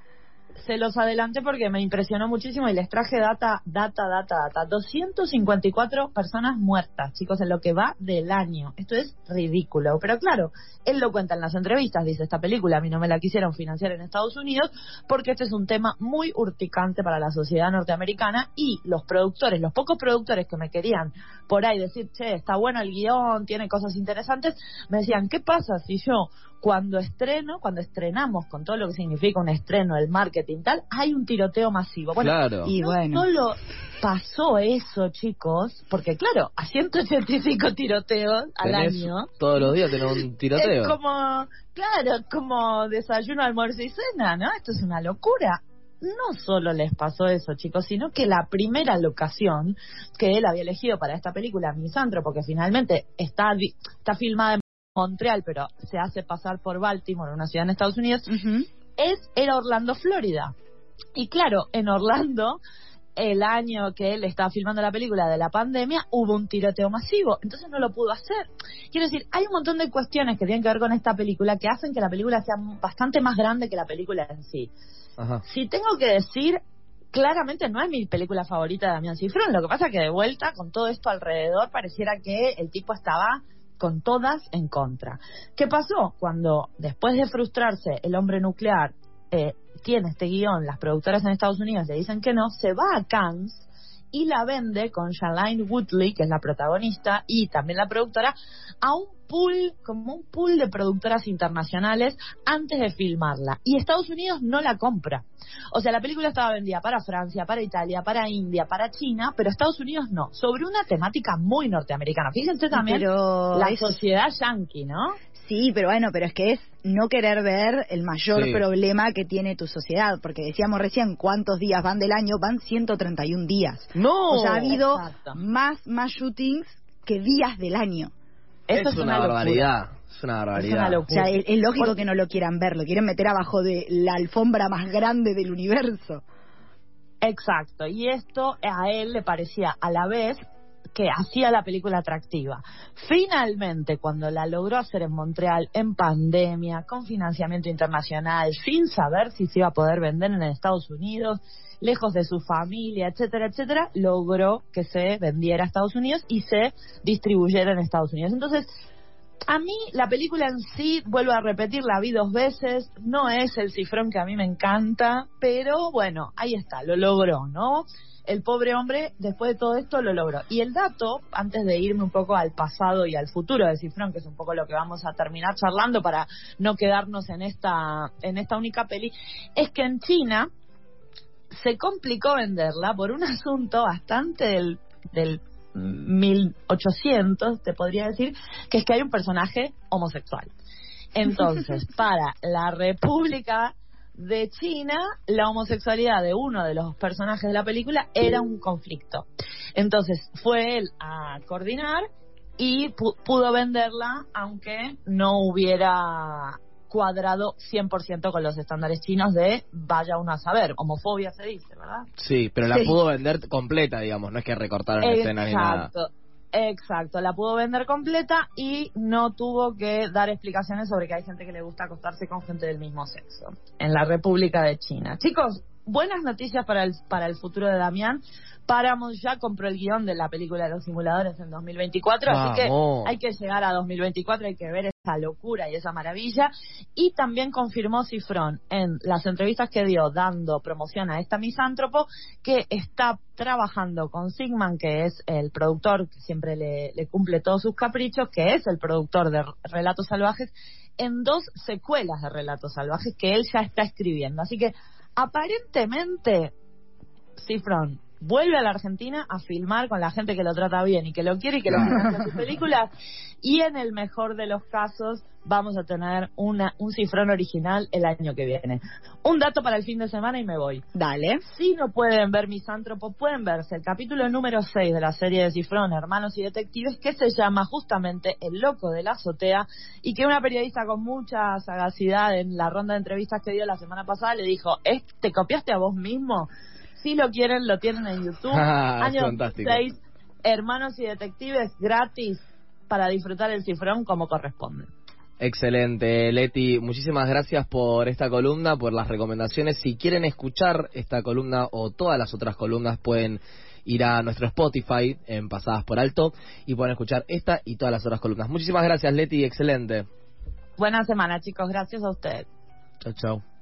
se 0.66 0.78
los 0.78 0.98
adelanté 0.98 1.42
porque 1.42 1.70
me 1.70 1.82
impresionó 1.82 2.28
muchísimo 2.28 2.70
y 2.70 2.74
les 2.74 2.90
traje 2.90 3.20
data, 3.20 3.62
data, 3.66 4.04
data, 4.08 4.36
data. 4.48 4.66
254 4.70 6.12
personas 6.14 6.58
muertas, 6.58 7.14
chicos, 7.14 7.42
en 7.42 7.50
lo 7.50 7.60
que 7.60 7.74
va 7.74 7.96
del 8.00 8.32
año. 8.32 8.74
Esto 8.78 8.96
es 8.96 9.16
ridículo. 9.28 9.98
Pero 10.00 10.18
claro, 10.20 10.52
él 10.86 11.00
lo 11.00 11.12
cuenta 11.12 11.36
en 11.36 11.42
las 11.42 11.56
entrevistas, 11.56 12.06
dice 12.06 12.24
esta 12.24 12.40
película, 12.40 12.78
a 12.78 12.82
mí 12.82 12.90
no 12.90 13.00
me 13.00 13.08
la 13.08 13.20
quisieron 13.20 13.54
financiar 13.54 13.92
en 13.92 14.02
Estados 14.02 14.38
Unidos 14.38 14.72
porque 15.08 15.32
este 15.32 15.44
es 15.44 15.52
un 15.52 15.68
tema 15.68 15.96
muy 16.00 16.32
urticante 16.36 17.04
para 17.04 17.20
la 17.20 17.32
sociedad 17.32 17.72
norteamericana 17.72 18.50
y 18.56 18.80
los 18.84 19.04
productores, 19.04 19.60
los 19.60 19.74
pocos 19.74 19.98
productores 19.98 20.48
que 20.48 20.58
me 20.58 20.70
querían 20.70 21.14
por 21.48 21.66
ahí 21.66 21.80
decir, 21.80 22.10
che, 22.14 22.34
está 22.34 22.56
bueno 22.56 22.82
el 22.82 22.92
guion, 22.92 23.46
tiene 23.46 23.68
cosas 23.68 23.96
interesantes, 23.96 24.56
me 24.90 25.00
decían, 25.00 25.28
¿qué 25.30 25.40
pasa 25.40 25.80
si 25.86 25.98
yo 25.98 26.30
cuando 26.64 26.98
estreno, 26.98 27.60
cuando 27.60 27.82
estrenamos 27.82 28.46
con 28.46 28.64
todo 28.64 28.78
lo 28.78 28.88
que 28.88 28.94
significa 28.94 29.40
un 29.42 29.50
estreno, 29.50 29.98
el 29.98 30.08
marketing, 30.08 30.43
marketing 30.44 30.64
tal, 30.64 30.84
hay 30.90 31.14
un 31.14 31.26
tiroteo 31.26 31.72
masivo. 31.72 32.14
Bueno, 32.14 32.32
claro. 32.32 32.66
y 32.68 32.82
no 32.82 32.88
bueno. 32.88 33.22
solo 33.22 33.56
pasó 34.02 34.58
eso, 34.58 35.10
chicos, 35.10 35.84
porque 35.90 36.18
claro, 36.18 36.52
a 36.56 36.66
185 36.66 37.74
tiroteos 37.76 38.46
al 38.56 38.76
año. 38.76 39.16
Todos 39.40 39.60
los 39.60 39.74
días 39.74 39.90
tenemos 39.90 40.18
un 40.18 40.38
tiroteo. 40.38 40.84
Es 40.84 40.88
como, 40.88 41.48
claro, 41.74 42.24
como 42.32 42.88
desayuno, 42.90 43.44
almuerzo 43.44 43.82
y 43.82 43.90
cena, 43.90 44.36
¿no? 44.38 44.48
Esto 44.58 44.72
es 44.72 44.84
una 44.84 45.02
locura 45.02 45.62
no 46.04 46.38
solo 46.38 46.74
les 46.74 46.94
pasó 46.96 47.28
eso, 47.28 47.54
chicos, 47.56 47.86
sino 47.86 48.12
que 48.12 48.26
la 48.26 48.48
primera 48.50 48.98
locación 48.98 49.78
que 50.18 50.38
él 50.38 50.46
había 50.46 50.64
elegido 50.64 50.98
para 50.98 51.16
esta 51.16 51.32
película, 51.32 51.72
Misantro, 51.72 52.22
porque 52.22 52.42
finalmente 52.46 53.06
está, 53.18 53.54
está 54.00 54.16
filmada 54.16 54.56
en 54.56 54.62
Montreal, 54.96 55.44
pero 55.46 55.68
se 55.90 55.98
hace 55.98 56.24
pasar 56.24 56.60
por 56.62 56.80
Baltimore, 56.80 57.34
una 57.34 57.48
ciudad 57.48 57.66
en 57.66 57.72
Estados 57.72 57.98
Unidos, 57.98 58.24
es 58.98 59.30
era 59.36 59.58
Orlando, 59.58 59.96
Florida. 59.96 60.56
Y 61.16 61.28
claro, 61.28 61.66
en 61.72 61.90
Orlando, 61.90 62.60
el 63.16 63.44
año 63.44 63.94
que 63.94 64.14
él 64.14 64.24
estaba 64.24 64.50
filmando 64.50 64.82
la 64.82 64.92
película 64.92 65.28
de 65.28 65.38
la 65.38 65.50
pandemia, 65.50 66.08
hubo 66.12 66.36
un 66.36 66.48
tiroteo 66.48 66.90
masivo, 66.90 67.38
entonces 67.42 67.70
no 67.70 67.80
lo 67.80 67.92
pudo 67.94 68.12
hacer. 68.12 68.50
Quiero 68.92 69.06
decir, 69.06 69.28
hay 69.32 69.46
un 69.46 69.54
montón 69.54 69.78
de 69.78 69.90
cuestiones 69.92 70.40
que 70.40 70.46
tienen 70.46 70.64
que 70.64 70.70
ver 70.70 70.80
con 70.80 70.92
esta 70.92 71.16
película 71.16 71.58
que 71.58 71.68
hacen 71.68 71.94
que 71.94 72.02
la 72.02 72.10
película 72.10 72.42
sea 72.42 72.56
bastante 72.82 73.22
más 73.22 73.36
grande 73.36 73.70
que 73.70 73.76
la 73.76 73.86
película 73.86 74.26
en 74.30 74.44
sí. 74.44 74.72
Si 75.54 75.68
tengo 75.68 75.98
que 76.00 76.08
decir, 76.08 76.60
claramente 77.12 77.70
no 77.70 77.82
es 77.82 77.90
mi 77.90 78.08
película 78.08 78.44
favorita 78.46 78.88
de 78.88 78.94
Damián 78.94 79.16
Cifrón. 79.16 79.54
Lo 79.54 79.62
que 79.62 79.68
pasa 79.68 79.92
que 79.92 80.00
de 80.00 80.10
vuelta, 80.10 80.54
con 80.54 80.72
todo 80.72 80.88
esto 80.88 81.10
alrededor, 81.10 81.70
pareciera 81.70 82.14
que 82.20 82.54
el 82.58 82.72
tipo 82.72 82.94
estaba 82.94 83.44
con 83.84 84.00
todas 84.00 84.42
en 84.54 84.70
contra. 84.70 85.20
¿Qué 85.58 85.68
pasó? 85.68 86.14
Cuando 86.18 86.70
después 86.78 87.16
de 87.16 87.28
frustrarse 87.28 88.00
el 88.02 88.16
hombre 88.16 88.40
nuclear 88.40 88.94
eh, 89.30 89.56
tiene 89.84 90.12
este 90.12 90.28
guion, 90.28 90.66
las 90.66 90.78
productoras 90.78 91.22
en 91.26 91.32
Estados 91.32 91.60
Unidos 91.60 91.88
le 91.90 91.96
dicen 91.96 92.22
que 92.22 92.34
no, 92.34 92.50
se 92.50 92.72
va 92.72 92.86
a 92.96 93.04
Cannes 93.04 93.52
y 94.14 94.26
la 94.26 94.46
vende 94.46 94.92
con 94.92 95.10
Shailene 95.10 95.64
Woodley, 95.64 96.14
que 96.14 96.24
es 96.24 96.30
la 96.30 96.40
protagonista 96.40 97.24
y 97.28 97.48
también 97.48 97.78
la 97.78 97.88
productora, 97.88 98.36
a 98.80 98.96
un 98.96 99.08
pool, 99.28 99.74
como 99.84 100.14
un 100.14 100.24
pool 100.30 100.60
de 100.60 100.68
productoras 100.68 101.28
internacionales 101.28 102.16
antes 102.46 102.80
de 102.80 102.92
filmarla. 102.92 103.60
Y 103.64 103.76
Estados 103.76 104.10
Unidos 104.10 104.42
no 104.44 104.62
la 104.62 104.78
compra. 104.78 105.24
O 105.72 105.82
sea, 105.82 105.92
la 105.92 106.00
película 106.00 106.28
estaba 106.28 106.54
vendida 106.54 106.80
para 106.80 107.02
Francia, 107.02 107.46
para 107.46 107.64
Italia, 107.64 108.04
para 108.04 108.30
India, 108.30 108.66
para 108.66 108.92
China, 108.92 109.34
pero 109.36 109.50
Estados 109.50 109.80
Unidos 109.80 110.12
no. 110.12 110.30
Sobre 110.32 110.64
una 110.64 110.84
temática 110.88 111.36
muy 111.36 111.68
norteamericana. 111.68 112.30
Fíjense 112.32 112.70
también 112.70 113.02
la 113.02 113.76
sociedad 113.78 114.30
yankee, 114.40 114.86
¿no? 114.86 115.16
Sí, 115.48 115.72
pero 115.74 115.90
bueno, 115.90 116.10
pero 116.12 116.26
es 116.26 116.34
que 116.34 116.54
es 116.54 116.60
no 116.84 117.08
querer 117.10 117.44
ver 117.44 117.86
el 117.90 118.04
mayor 118.04 118.44
problema 118.52 119.12
que 119.14 119.26
tiene 119.26 119.56
tu 119.56 119.68
sociedad, 119.68 120.20
porque 120.22 120.44
decíamos 120.44 120.80
recién 120.80 121.16
cuántos 121.16 121.60
días 121.60 121.84
van 121.84 122.00
del 122.00 122.12
año, 122.12 122.36
van 122.42 122.60
131 122.60 123.46
días. 123.46 123.88
No. 123.94 124.32
O 124.32 124.42
sea, 124.42 124.54
ha 124.54 124.56
habido 124.58 124.98
más 125.36 125.86
más 125.86 126.12
shootings 126.12 126.68
que 127.06 127.20
días 127.20 127.58
del 127.58 127.76
año. 127.76 128.10
Eso 128.68 128.90
es, 128.90 128.98
una, 128.98 129.20
barbaridad. 129.20 129.90
Es 130.10 130.24
una 130.24 130.38
barbaridad. 130.38 130.98
O 130.98 131.06
sea, 131.08 131.24
es, 131.30 131.60
lógico 131.60 131.96
que 131.96 132.06
no 132.06 132.16
lo 132.16 132.28
quieran 132.28 132.60
ver, 132.60 132.78
lo 132.78 132.86
quieren 132.86 133.06
meter 133.06 133.28
abajo 133.28 133.62
de 133.62 133.86
la 133.90 134.14
alfombra 134.14 134.70
más 134.70 134.90
grande 134.90 135.34
del 135.34 135.52
universo. 135.52 136.24
Exacto, 137.20 137.88
y 137.88 138.10
esto 138.10 138.58
a 138.62 138.92
él 138.92 139.14
le 139.14 139.22
parecía 139.22 139.76
a 139.80 139.92
la 139.92 140.08
vez 140.08 140.38
que 140.94 141.08
hacía 141.10 141.52
la 141.52 141.64
película 141.64 142.00
atractiva. 142.00 142.64
Finalmente, 143.08 143.98
cuando 143.98 144.30
la 144.30 144.46
logró 144.46 144.78
hacer 144.78 145.02
en 145.02 145.12
Montreal, 145.12 145.70
en 145.74 145.96
pandemia, 145.96 146.86
con 146.88 147.06
financiamiento 147.06 147.70
internacional, 147.70 148.52
sin 148.64 148.88
saber 148.88 149.32
si 149.32 149.48
se 149.48 149.60
iba 149.60 149.68
a 149.68 149.72
poder 149.72 150.00
vender 150.00 150.32
en 150.32 150.44
Estados 150.44 150.90
Unidos, 150.90 151.40
lejos 151.82 152.14
de 152.14 152.24
su 152.24 152.40
familia, 152.40 153.08
etcétera, 153.08 153.48
etcétera, 153.48 153.90
logró 153.94 154.64
que 154.72 154.84
se 154.84 155.18
vendiera 155.18 155.64
a 155.64 155.68
Estados 155.68 155.96
Unidos 155.96 156.24
y 156.28 156.42
se 156.42 156.74
distribuyera 157.04 157.74
en 157.74 157.80
Estados 157.80 158.14
Unidos. 158.14 158.32
Entonces, 158.32 158.68
a 159.48 159.60
mí 159.60 159.76
la 159.94 160.08
película 160.08 160.48
en 160.48 160.60
sí, 160.76 161.02
vuelvo 161.06 161.32
a 161.32 161.42
repetir, 161.42 161.84
la 161.84 162.00
vi 162.00 162.12
dos 162.12 162.32
veces, 162.32 162.92
no 163.02 163.30
es 163.30 163.58
el 163.58 163.72
cifrón 163.72 164.10
que 164.10 164.20
a 164.20 164.26
mí 164.26 164.36
me 164.36 164.46
encanta, 164.46 165.28
pero 165.40 165.92
bueno, 165.92 166.32
ahí 166.36 166.54
está, 166.56 166.84
lo 166.84 166.96
logró, 166.96 167.48
¿no? 167.48 167.86
El 168.26 168.42
pobre 168.42 168.74
hombre, 168.74 169.14
después 169.20 169.54
de 169.54 169.60
todo 169.60 169.76
esto, 169.76 170.02
lo 170.02 170.14
logró. 170.14 170.42
Y 170.50 170.62
el 170.62 170.72
dato, 170.72 171.20
antes 171.34 171.66
de 171.66 171.78
irme 171.78 172.04
un 172.04 172.10
poco 172.10 172.36
al 172.36 172.54
pasado 172.54 173.06
y 173.06 173.16
al 173.16 173.28
futuro 173.28 173.68
de 173.68 173.76
Cifrón, 173.76 174.14
que 174.14 174.20
es 174.20 174.26
un 174.26 174.36
poco 174.38 174.54
lo 174.54 174.66
que 174.66 174.74
vamos 174.74 175.06
a 175.06 175.14
terminar 175.14 175.56
charlando 175.56 176.02
para 176.02 176.26
no 176.58 176.76
quedarnos 176.76 177.30
en 177.30 177.42
esta, 177.42 178.12
en 178.22 178.38
esta 178.38 178.56
única 178.56 178.86
peli, 178.86 179.12
es 179.56 179.72
que 179.72 179.84
en 179.84 180.00
China, 180.00 180.48
se 181.62 181.78
complicó 181.78 182.36
venderla 182.36 182.94
por 182.96 183.12
un 183.12 183.24
asunto 183.24 183.84
bastante 183.84 184.46
del, 184.46 184.80
del 185.12 185.42
1800, 185.76 187.62
te 187.62 187.74
podría 187.74 188.08
decir, 188.08 188.34
que 188.70 188.80
es 188.80 188.86
que 188.86 188.94
hay 188.94 189.02
un 189.02 189.10
personaje 189.10 189.74
homosexual. 189.90 190.48
Entonces, 191.14 191.86
para 191.98 192.34
la 192.42 192.72
República 192.72 193.76
de 194.14 194.50
China, 194.50 194.96
la 195.28 195.50
homosexualidad 195.50 196.22
de 196.22 196.34
uno 196.34 196.64
de 196.64 196.76
los 196.76 196.96
personajes 196.96 197.48
de 197.48 197.54
la 197.54 197.64
película 197.64 198.10
era 198.14 198.42
un 198.42 198.60
conflicto. 198.60 199.26
Entonces, 199.74 200.30
fue 200.42 200.78
él 200.78 200.86
a 201.00 201.40
coordinar 201.48 202.04
y 202.58 202.90
pudo 203.26 203.52
venderla, 203.52 204.26
aunque 204.34 204.98
no 205.06 205.32
hubiera 205.40 206.60
cuadrado 206.94 207.56
100% 207.72 208.32
con 208.32 208.44
los 208.44 208.56
estándares 208.56 209.02
chinos 209.02 209.34
de 209.34 209.64
vaya 209.72 210.20
uno 210.20 210.32
a 210.32 210.38
saber, 210.38 210.76
homofobia 210.78 211.32
se 211.32 211.44
dice, 211.48 211.70
¿verdad? 211.76 212.04
Sí, 212.18 212.52
pero 212.54 212.68
la 212.68 212.76
pudo 212.86 213.08
vender 213.08 213.40
completa, 213.50 214.00
digamos, 214.00 214.32
no 214.32 214.38
es 214.38 214.46
que 214.46 214.54
recortaron 214.54 215.04
escenas 215.04 215.48
ni 215.48 215.56
nada. 215.56 215.90
Exacto, 216.52 217.20
la 217.20 217.34
pudo 217.34 217.56
vender 217.56 217.88
completa 217.88 218.48
y 218.56 218.92
no 218.94 219.34
tuvo 219.34 219.76
que 219.76 220.08
dar 220.14 220.30
explicaciones 220.30 220.88
sobre 220.88 221.08
que 221.08 221.16
hay 221.16 221.24
gente 221.24 221.48
que 221.48 221.52
le 221.52 221.64
gusta 221.64 221.86
acostarse 221.86 222.28
con 222.28 222.44
gente 222.44 222.68
del 222.68 222.78
mismo 222.78 223.08
sexo 223.08 223.48
en 223.80 223.92
la 223.92 224.06
República 224.06 224.62
de 224.62 224.78
China. 224.78 225.18
Chicos, 225.18 225.64
buenas 225.86 226.24
noticias 226.24 226.66
para 226.66 226.84
el, 226.84 226.94
para 227.10 227.28
el 227.28 227.36
futuro 227.36 227.68
de 227.68 227.78
Damián. 227.78 228.22
Paramount 228.66 229.16
ya 229.22 229.38
compró 229.38 229.68
el 229.68 229.78
guion 229.78 230.06
de 230.06 230.16
la 230.16 230.30
película 230.30 230.66
de 230.66 230.70
los 230.70 230.86
simuladores 230.86 231.38
en 231.40 231.50
2024, 231.50 232.32
así 232.32 232.62
que 232.62 232.70
hay 233.06 233.18
que 233.18 233.32
llegar 233.32 233.64
a 233.64 233.74
2024, 233.74 234.48
hay 234.48 234.56
que 234.56 234.72
ver 234.72 234.86
esa 234.86 235.18
locura 235.18 235.70
y 235.70 235.76
esa 235.76 235.92
maravilla. 235.92 236.50
Y 236.96 237.12
también 237.12 237.52
confirmó 237.52 238.06
Cifrón 238.06 238.62
en 238.70 239.00
las 239.04 239.26
entrevistas 239.26 239.70
que 239.70 239.84
dio 239.84 240.10
dando 240.12 240.62
promoción 240.62 241.12
a 241.12 241.20
esta 241.20 241.38
misántropo 241.38 242.08
que 242.42 242.66
está 242.70 243.20
trabajando 243.36 244.10
con 244.10 244.32
Sigman, 244.32 244.78
que 244.78 245.06
es 245.06 245.22
el 245.26 245.52
productor 245.52 246.08
que 246.08 246.22
siempre 246.22 246.56
le, 246.56 246.94
le 246.96 247.08
cumple 247.08 247.42
todos 247.42 247.64
sus 247.64 247.76
caprichos, 247.76 248.30
que 248.30 248.54
es 248.54 248.66
el 248.68 248.78
productor 248.78 249.30
de 249.30 249.44
Relatos 249.64 250.08
Salvajes, 250.08 250.54
en 250.98 251.24
dos 251.24 251.44
secuelas 251.66 252.22
de 252.22 252.30
Relatos 252.30 252.74
Salvajes 252.74 253.14
que 253.18 253.34
él 253.34 253.44
ya 253.52 253.60
está 253.60 253.82
escribiendo. 253.82 254.42
Así 254.42 254.58
que 254.58 254.74
aparentemente, 255.16 256.54
Cifrón 257.46 258.00
vuelve 258.26 258.58
a 258.58 258.62
la 258.62 258.72
Argentina 258.72 259.26
a 259.28 259.40
filmar 259.40 259.90
con 259.90 260.00
la 260.00 260.12
gente 260.12 260.36
que 260.36 260.44
lo 260.44 260.54
trata 260.54 260.84
bien 260.84 261.06
y 261.06 261.14
que 261.14 261.24
lo 261.24 261.38
quiere 261.38 261.58
y 261.58 261.62
que 261.62 261.72
lo 261.72 261.80
financia 261.80 262.24
sus 262.24 262.34
películas. 262.36 262.90
Y 263.42 263.60
en 263.60 263.76
el 263.76 263.92
mejor 263.92 264.38
de 264.38 264.48
los 264.48 264.64
casos, 264.66 265.22
vamos 265.44 265.78
a 265.78 265.84
tener 265.84 266.30
una, 266.38 266.74
un 266.78 266.92
cifrón 266.92 267.30
original 267.30 267.90
el 267.92 268.06
año 268.06 268.34
que 268.34 268.46
viene. 268.46 268.80
Un 269.24 269.40
dato 269.40 269.62
para 269.62 269.76
el 269.76 269.84
fin 269.84 270.00
de 270.00 270.08
semana 270.08 270.40
y 270.40 270.46
me 270.46 270.58
voy. 270.58 270.82
Dale. 270.94 271.40
Si 271.58 271.76
no 271.76 271.92
pueden 271.92 272.32
ver 272.32 272.48
Misántropo, 272.48 273.12
pueden 273.12 273.44
verse 273.44 273.76
el 273.76 273.82
capítulo 273.82 274.30
número 274.30 274.62
6 274.62 274.94
de 274.94 275.02
la 275.02 275.12
serie 275.12 275.44
de 275.44 275.52
Cifrón, 275.52 275.92
Hermanos 275.92 276.38
y 276.38 276.44
Detectives, 276.44 276.98
que 277.00 277.12
se 277.12 277.32
llama 277.32 277.66
justamente 277.66 278.38
El 278.40 278.62
Loco 278.62 278.92
de 278.92 279.04
la 279.04 279.12
Azotea, 279.12 279.68
y 280.02 280.14
que 280.14 280.26
una 280.26 280.40
periodista 280.40 280.86
con 280.86 281.04
mucha 281.04 281.60
sagacidad 281.60 282.40
en 282.40 282.56
la 282.56 282.70
ronda 282.70 282.94
de 282.94 283.00
entrevistas 283.00 283.42
que 283.44 283.52
dio 283.52 283.66
la 283.66 283.78
semana 283.78 284.06
pasada 284.06 284.36
le 284.36 284.44
dijo, 284.44 284.78
¿te 285.20 285.32
copiaste 285.34 285.74
a 285.74 285.78
vos 285.78 285.94
mismo? 285.94 286.48
Si 287.04 287.16
lo 287.16 287.30
quieren, 287.30 287.68
lo 287.68 287.78
tienen 287.78 288.08
en 288.08 288.24
YouTube. 288.26 288.54
Ah, 288.56 289.04
Año 289.06 289.22
6, 289.56 289.94
Hermanos 290.44 290.98
y 291.00 291.04
Detectives, 291.04 291.72
gratis, 291.80 292.40
para 292.88 293.08
disfrutar 293.10 293.52
el 293.52 293.64
cifrón 293.64 294.06
como 294.06 294.28
corresponde. 294.28 294.86
Excelente, 295.40 296.32
Leti. 296.32 296.80
Muchísimas 296.80 297.28
gracias 297.28 297.68
por 297.68 298.08
esta 298.08 298.30
columna, 298.30 298.78
por 298.78 298.94
las 298.94 299.08
recomendaciones. 299.10 299.78
Si 299.80 299.98
quieren 299.98 300.24
escuchar 300.24 300.90
esta 300.94 301.22
columna 301.22 301.68
o 301.72 301.92
todas 301.92 302.18
las 302.18 302.34
otras 302.34 302.56
columnas, 302.56 302.98
pueden 303.00 303.42
ir 303.84 304.04
a 304.06 304.22
nuestro 304.22 304.48
Spotify 304.48 305.18
en 305.28 305.50
Pasadas 305.50 305.84
por 305.84 306.00
Alto 306.00 306.34
y 306.66 306.76
pueden 306.76 306.92
escuchar 306.92 307.26
esta 307.28 307.60
y 307.66 307.76
todas 307.76 307.92
las 307.92 308.06
otras 308.06 308.22
columnas. 308.22 308.48
Muchísimas 308.48 308.84
gracias, 308.84 309.14
Leti. 309.14 309.44
Excelente. 309.44 310.06
Buena 310.78 311.04
semana, 311.04 311.42
chicos. 311.42 311.68
Gracias 311.68 312.02
a 312.04 312.10
ustedes. 312.10 312.48
Chao, 313.00 313.14
chao. 313.14 313.53